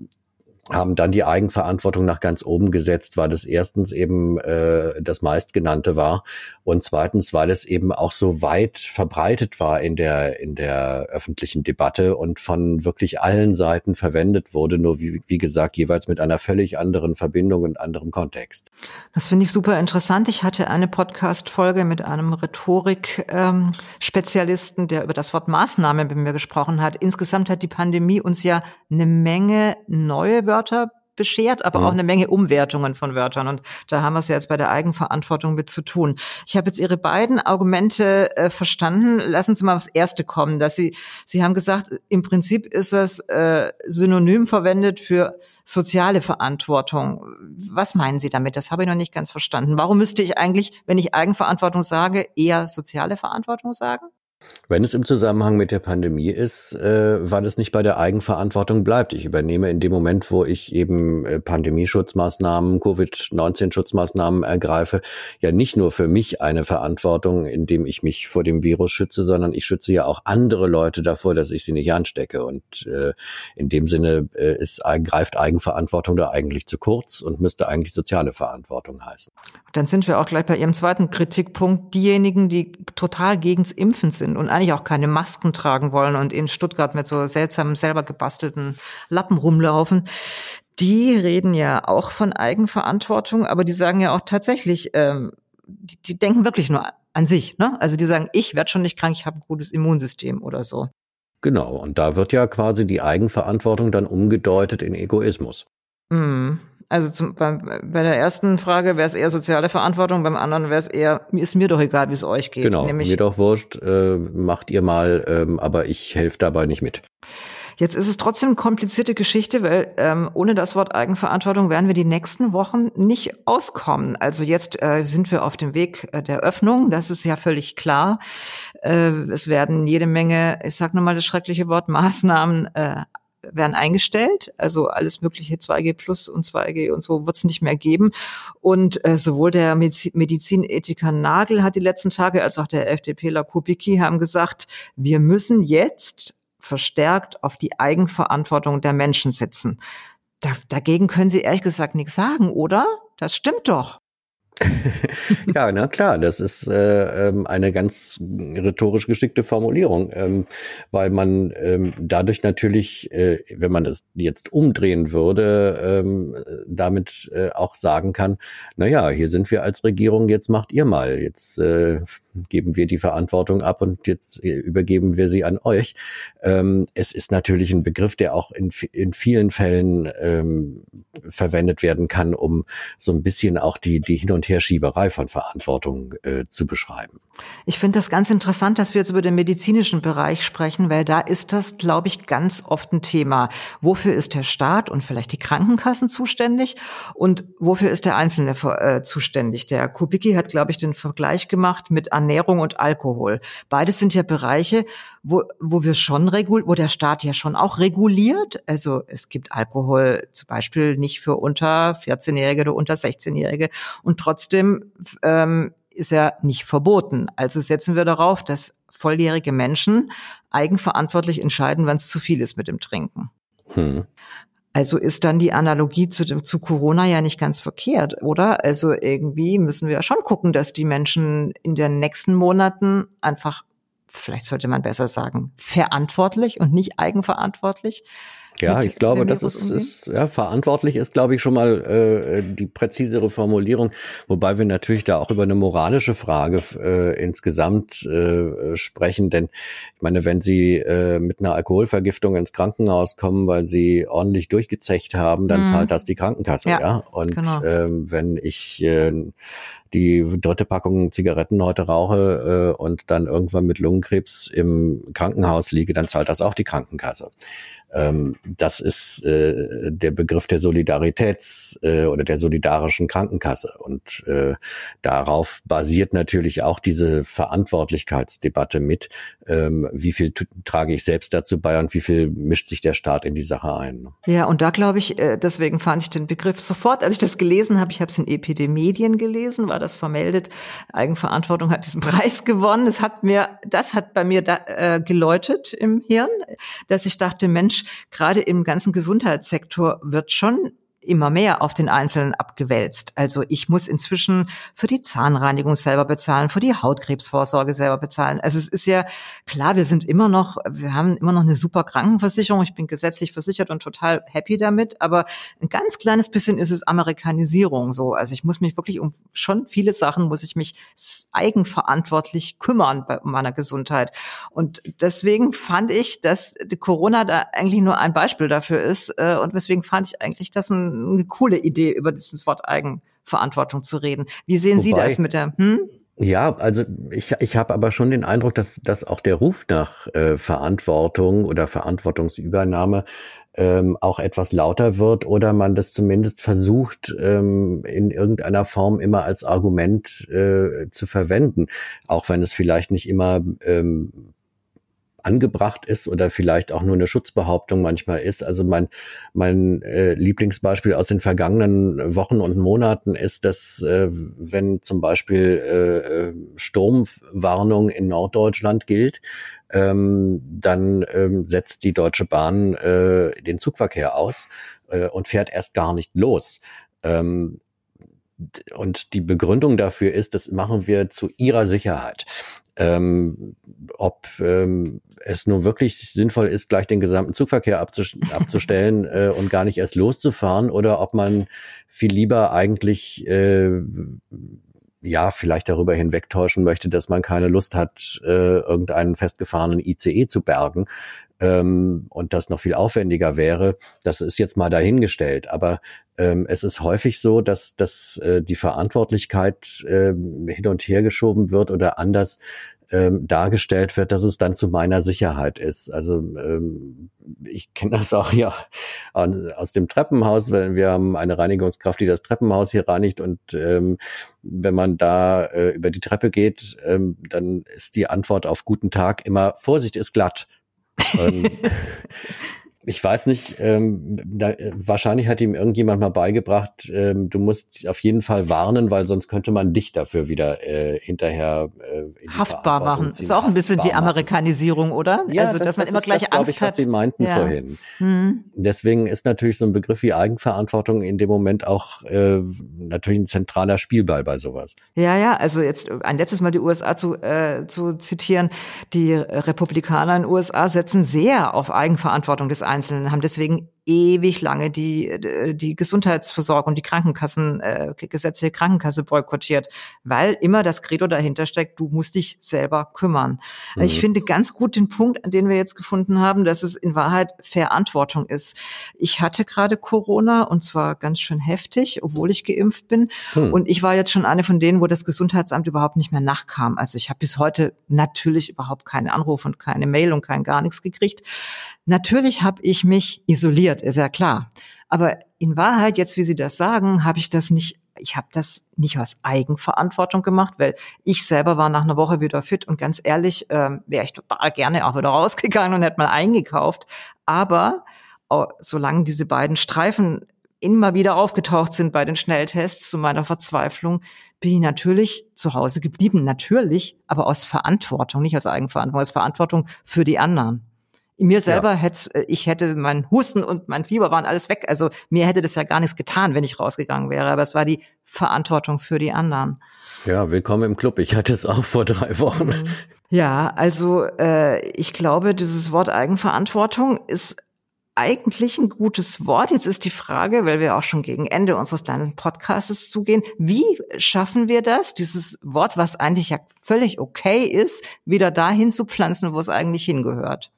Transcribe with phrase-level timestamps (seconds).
[0.70, 5.96] haben dann die Eigenverantwortung nach ganz oben gesetzt, weil das erstens eben äh, das meistgenannte
[5.96, 6.24] war
[6.70, 11.64] und zweitens, weil es eben auch so weit verbreitet war in der in der öffentlichen
[11.64, 16.38] Debatte und von wirklich allen Seiten verwendet wurde, nur wie, wie gesagt jeweils mit einer
[16.40, 18.70] völlig anderen Verbindung und anderem Kontext.
[19.14, 20.30] Das finde ich super interessant.
[20.30, 26.34] Ich hatte eine Podcast-Folge mit einem Rhetorik-Spezialisten, ähm, der über das Wort Maßnahme mit mir
[26.34, 26.96] gesprochen hat.
[26.96, 31.86] Insgesamt hat die Pandemie uns ja eine Menge neue Wörter Wörter beschert, aber mhm.
[31.86, 33.48] auch eine Menge Umwertungen von Wörtern.
[33.48, 36.16] Und da haben wir es ja jetzt bei der Eigenverantwortung mit zu tun.
[36.48, 39.20] Ich habe jetzt Ihre beiden Argumente äh, verstanden.
[39.20, 40.96] Lassen Sie mal aufs erste kommen, dass Sie,
[41.26, 47.24] Sie haben gesagt, im Prinzip ist das äh, synonym verwendet für soziale Verantwortung.
[47.70, 48.56] Was meinen Sie damit?
[48.56, 49.78] Das habe ich noch nicht ganz verstanden.
[49.78, 54.08] Warum müsste ich eigentlich, wenn ich Eigenverantwortung sage, eher soziale Verantwortung sagen?
[54.70, 58.84] Wenn es im Zusammenhang mit der Pandemie ist, äh, weil es nicht bei der Eigenverantwortung
[58.84, 59.14] bleibt.
[59.14, 65.02] Ich übernehme in dem Moment, wo ich eben äh, Pandemieschutzmaßnahmen, Covid-19-Schutzmaßnahmen ergreife,
[65.42, 69.54] ja nicht nur für mich eine Verantwortung, indem ich mich vor dem Virus schütze, sondern
[69.54, 72.46] ich schütze ja auch andere Leute davor, dass ich sie nicht anstecke.
[72.46, 73.14] Und äh,
[73.56, 78.34] in dem Sinne äh, ist, greift Eigenverantwortung da eigentlich zu kurz und müsste eigentlich soziale
[78.34, 79.34] Verantwortung heißen.
[79.74, 81.94] Dann sind wir auch gleich bei Ihrem zweiten Kritikpunkt.
[81.94, 86.32] Diejenigen, die total gegens Impfen sind, sind und eigentlich auch keine Masken tragen wollen und
[86.34, 88.78] in Stuttgart mit so seltsamen, selber gebastelten
[89.10, 90.06] Lappen rumlaufen,
[90.80, 95.34] die reden ja auch von Eigenverantwortung, aber die sagen ja auch tatsächlich, ähm,
[95.68, 97.58] die, die denken wirklich nur an sich.
[97.58, 97.78] Ne?
[97.82, 100.90] Also die sagen, ich werde schon nicht krank, ich habe ein gutes Immunsystem oder so.
[101.42, 105.68] Genau, und da wird ja quasi die Eigenverantwortung dann umgedeutet in Egoismus.
[106.10, 106.54] Mm.
[106.90, 107.52] Also zum, bei,
[107.84, 111.56] bei der ersten Frage wäre es eher soziale Verantwortung, beim anderen wäre es eher, ist
[111.56, 112.64] mir doch egal, wie es euch geht.
[112.64, 116.82] Genau, Nämlich, mir doch wurscht, äh, macht ihr mal, ähm, aber ich helfe dabei nicht
[116.82, 117.04] mit.
[117.80, 121.94] Jetzt ist es trotzdem eine komplizierte Geschichte, weil ähm, ohne das Wort Eigenverantwortung werden wir
[121.94, 124.18] die nächsten Wochen nicht auskommen.
[124.18, 127.78] Also jetzt äh, sind wir auf dem Weg äh, der Öffnung, das ist ja völlig
[127.78, 128.20] klar.
[128.82, 133.04] Äh, es werden jede Menge, ich sag nur mal das schreckliche Wort, Maßnahmen äh,
[133.42, 134.54] werden eingestellt.
[134.58, 138.12] Also alles mögliche 2G Plus und 2G und so wird es nicht mehr geben.
[138.62, 143.98] Und äh, sowohl der Medizinethiker Nagel hat die letzten Tage als auch der FDPler Kubicki
[143.98, 149.80] haben gesagt, wir müssen jetzt verstärkt auf die Eigenverantwortung der Menschen setzen.
[150.42, 152.86] Da, dagegen können Sie ehrlich gesagt nichts sagen, oder?
[153.18, 154.00] Das stimmt doch.
[155.56, 160.46] ja, na klar, das ist äh, ähm, eine ganz rhetorisch geschickte Formulierung, ähm,
[160.92, 166.36] weil man ähm, dadurch natürlich, äh, wenn man es jetzt umdrehen würde, ähm,
[166.68, 168.38] damit äh, auch sagen kann,
[168.76, 172.02] na ja, hier sind wir als Regierung, jetzt macht ihr mal, jetzt äh,
[172.50, 175.96] geben wir die Verantwortung ab und jetzt äh, übergeben wir sie an euch.
[176.42, 180.84] Ähm, es ist natürlich ein Begriff, der auch in, in vielen Fällen ähm,
[181.30, 182.66] verwendet werden kann, um
[182.98, 187.20] so ein bisschen auch die, die Hin- und Herschieberei von Verantwortung äh, zu beschreiben.
[187.66, 191.20] Ich finde das ganz interessant, dass wir jetzt über den medizinischen Bereich sprechen, weil da
[191.20, 193.50] ist das, glaube ich, ganz oft ein Thema.
[193.82, 196.76] Wofür ist der Staat und vielleicht die Krankenkassen zuständig
[197.14, 199.68] und wofür ist der Einzelne äh, zuständig?
[199.68, 203.42] Der Kubicki hat, glaube ich, den Vergleich gemacht mit Ernährung und Alkohol.
[203.70, 204.86] Beides sind ja Bereiche,
[205.24, 208.62] wo, wo wir schon regul wo der Staat ja schon auch reguliert.
[208.68, 213.70] Also es gibt Alkohol zum Beispiel nicht für unter 14-Jährige oder unter 16-Jährige
[214.04, 214.92] und trotzdem
[215.24, 217.28] ähm, ist er nicht verboten.
[217.36, 220.12] Also setzen wir darauf, dass volljährige Menschen
[220.52, 223.32] eigenverantwortlich entscheiden, wann es zu viel ist mit dem Trinken.
[223.74, 224.06] Hm.
[224.72, 228.64] Also ist dann die Analogie zu, zu Corona ja nicht ganz verkehrt, oder?
[228.64, 233.64] Also irgendwie müssen wir schon gucken, dass die Menschen in den nächsten Monaten einfach,
[234.08, 238.04] vielleicht sollte man besser sagen, verantwortlich und nicht eigenverantwortlich
[238.62, 242.68] ja, ich glaube, das ist, ist ja verantwortlich ist, glaube ich, schon mal äh, die
[242.68, 243.92] präzisere Formulierung,
[244.28, 249.30] wobei wir natürlich da auch über eine moralische Frage äh, insgesamt äh, sprechen.
[249.30, 249.50] Denn
[249.96, 255.16] ich meine, wenn Sie äh, mit einer Alkoholvergiftung ins Krankenhaus kommen, weil Sie ordentlich durchgezecht
[255.16, 255.66] haben, dann mhm.
[255.66, 256.70] zahlt das die Krankenkasse.
[256.70, 257.04] Ja, ja?
[257.12, 257.64] Und genau.
[257.64, 259.12] ähm, wenn ich äh,
[259.94, 265.94] die dritte Packung Zigaretten heute rauche äh, und dann irgendwann mit Lungenkrebs im Krankenhaus liege,
[265.94, 267.32] dann zahlt das auch die Krankenkasse.
[267.94, 273.74] Ähm, das ist äh, der Begriff der Solidaritäts- äh, oder der solidarischen Krankenkasse.
[273.80, 274.56] Und äh,
[275.02, 279.10] darauf basiert natürlich auch diese Verantwortlichkeitsdebatte mit.
[279.48, 280.34] Ähm, wie viel
[280.66, 283.76] trage ich selbst dazu bei und wie viel mischt sich der Staat in die Sache
[283.76, 284.10] ein?
[284.28, 287.38] Ja, und da glaube ich, äh, deswegen fand ich den Begriff sofort, als ich das
[287.38, 290.50] gelesen habe, ich habe es in Epidemedien gelesen, war das vermeldet,
[290.94, 292.88] Eigenverantwortung hat diesen Preis gewonnen.
[292.88, 296.30] Es hat mir, das hat bei mir da, äh, geläutet im Hirn,
[296.88, 297.79] dass ich dachte, Mensch,
[298.12, 303.14] gerade im ganzen Gesundheitssektor wird schon immer mehr auf den Einzelnen abgewälzt.
[303.16, 308.40] Also ich muss inzwischen für die Zahnreinigung selber bezahlen, für die Hautkrebsvorsorge selber bezahlen.
[308.42, 309.06] Also es ist ja
[309.46, 312.64] klar, wir sind immer noch, wir haben immer noch eine super Krankenversicherung.
[312.64, 315.02] Ich bin gesetzlich versichert und total happy damit.
[315.02, 315.26] Aber
[315.62, 318.14] ein ganz kleines bisschen ist es Amerikanisierung so.
[318.14, 320.76] Also ich muss mich wirklich um schon viele Sachen muss ich mich
[321.32, 324.12] eigenverantwortlich kümmern bei meiner Gesundheit.
[324.52, 329.14] Und deswegen fand ich, dass die Corona da eigentlich nur ein Beispiel dafür ist.
[329.18, 333.84] Äh, und deswegen fand ich eigentlich, dass ein eine coole Idee, über diesen Wort Eigenverantwortung
[333.84, 334.26] zu reden.
[334.46, 335.54] Wie sehen Wobei, Sie das mit der?
[335.58, 335.80] Hm?
[336.22, 340.06] Ja, also ich, ich habe aber schon den Eindruck, dass, dass auch der Ruf nach
[340.08, 343.06] äh, Verantwortung oder Verantwortungsübernahme
[343.56, 349.24] ähm, auch etwas lauter wird oder man das zumindest versucht, ähm, in irgendeiner Form immer
[349.24, 351.68] als Argument äh, zu verwenden,
[352.08, 354.34] auch wenn es vielleicht nicht immer ähm,
[355.24, 358.44] angebracht ist oder vielleicht auch nur eine Schutzbehauptung manchmal ist.
[358.44, 358.88] Also mein,
[359.34, 365.58] mein äh, Lieblingsbeispiel aus den vergangenen Wochen und Monaten ist, dass äh, wenn zum Beispiel
[365.58, 369.22] äh, Sturmwarnung in Norddeutschland gilt,
[369.72, 374.48] ähm, dann ähm, setzt die Deutsche Bahn äh, den Zugverkehr aus
[374.88, 376.60] äh, und fährt erst gar nicht los.
[377.04, 377.62] Ähm,
[378.76, 382.26] und die Begründung dafür ist, das machen wir zu ihrer Sicherheit.
[382.76, 383.56] Ähm,
[383.98, 387.80] ob ähm, es nun wirklich sinnvoll ist, gleich den gesamten Zugverkehr
[388.32, 391.48] abzustellen äh, und gar nicht erst loszufahren oder ob man
[391.88, 393.82] viel lieber eigentlich äh,
[395.02, 400.42] ja, vielleicht darüber hinwegtäuschen möchte, dass man keine Lust hat, äh, irgendeinen festgefahrenen ICE zu
[400.42, 400.86] bergen
[401.40, 403.78] ähm, und das noch viel aufwendiger wäre.
[404.04, 405.50] Das ist jetzt mal dahingestellt.
[405.50, 405.80] Aber
[406.20, 411.50] ähm, es ist häufig so, dass, dass äh, die Verantwortlichkeit äh, hin und her geschoben
[411.50, 412.40] wird oder anders
[412.92, 415.94] ähm, dargestellt wird, dass es dann zu meiner Sicherheit ist.
[415.94, 417.10] Also ähm,
[417.46, 418.54] ich kenne das auch ja
[419.14, 423.98] aus dem Treppenhaus, weil wir haben eine Reinigungskraft, die das Treppenhaus hier reinigt und ähm,
[424.42, 428.92] wenn man da äh, über die Treppe geht, ähm, dann ist die Antwort auf guten
[428.92, 430.48] Tag immer Vorsicht ist glatt.
[431.18, 431.50] ähm,
[432.86, 438.00] ich weiß nicht, ähm, da, wahrscheinlich hat ihm irgendjemand mal beigebracht, ähm, du musst auf
[438.00, 443.14] jeden Fall warnen, weil sonst könnte man dich dafür wieder äh, hinterher äh, haftbar machen.
[443.14, 445.26] Ziehen, ist auch ein bisschen die Amerikanisierung, oder?
[445.30, 446.70] Ja, also, das, dass man das immer gleich das, Angst ich, hat.
[446.70, 447.36] Was Sie meinten ja.
[447.36, 447.78] vorhin.
[448.00, 448.46] Mhm.
[448.56, 452.40] Deswegen ist natürlich so ein Begriff wie Eigenverantwortung in dem Moment auch äh,
[452.78, 454.78] natürlich ein zentraler Spielball bei sowas.
[454.96, 458.50] Ja, ja, also jetzt ein letztes Mal die USA zu, äh, zu zitieren.
[458.94, 464.70] Die Republikaner in den USA setzen sehr auf Eigenverantwortung des Einzelnen haben deswegen ewig lange
[464.70, 469.68] die, äh, die Gesundheitsversorgung, die Krankenkassen, äh, gesetzliche Krankenkasse boykottiert,
[470.04, 473.40] weil immer das Credo dahinter steckt, du musst dich selber kümmern.
[473.76, 473.84] Mhm.
[473.84, 476.96] Ich finde ganz gut den Punkt, an den wir jetzt gefunden haben, dass es in
[476.96, 478.58] Wahrheit Verantwortung ist.
[478.96, 483.10] Ich hatte gerade Corona und zwar ganz schön heftig, obwohl ich geimpft bin.
[483.36, 483.54] Mhm.
[483.54, 486.78] Und ich war jetzt schon eine von denen, wo das Gesundheitsamt überhaupt nicht mehr nachkam.
[486.78, 490.62] Also ich habe bis heute natürlich überhaupt keine Anrufe und keine Mail und kein gar
[490.62, 491.22] nichts gekriegt.
[491.86, 494.52] Natürlich habe ich mich isoliert, ist ja klar.
[494.88, 498.68] Aber in Wahrheit, jetzt wie Sie das sagen, habe ich das nicht ich habe das
[498.76, 503.02] nicht aus Eigenverantwortung gemacht, weil ich selber war nach einer Woche wieder fit und ganz
[503.04, 506.86] ehrlich, ähm, wäre ich total gerne auch wieder rausgegangen und hätte mal eingekauft.
[507.26, 507.84] Aber
[508.30, 510.26] oh, solange diese beiden Streifen
[510.62, 514.02] immer wieder aufgetaucht sind bei den Schnelltests zu meiner Verzweiflung,
[514.42, 516.24] bin ich natürlich zu Hause geblieben.
[516.24, 520.69] Natürlich, aber aus Verantwortung, nicht aus Eigenverantwortung, aus Verantwortung für die anderen.
[521.20, 521.78] Mir selber ja.
[521.78, 524.66] hätte, äh, ich hätte mein Husten und mein Fieber waren alles weg.
[524.68, 527.30] Also mir hätte das ja gar nichts getan, wenn ich rausgegangen wäre.
[527.30, 529.62] Aber es war die Verantwortung für die anderen.
[530.06, 531.00] Ja, willkommen im Club.
[531.00, 532.48] Ich hatte es auch vor drei Wochen.
[532.48, 532.68] Mhm.
[533.10, 537.38] Ja, also äh, ich glaube, dieses Wort Eigenverantwortung ist
[537.96, 539.52] eigentlich ein gutes Wort.
[539.52, 543.80] Jetzt ist die Frage, weil wir auch schon gegen Ende unseres kleinen Podcasts zugehen, wie
[543.98, 549.34] schaffen wir das, dieses Wort, was eigentlich ja völlig okay ist, wieder dahin zu pflanzen,
[549.34, 550.52] wo es eigentlich hingehört?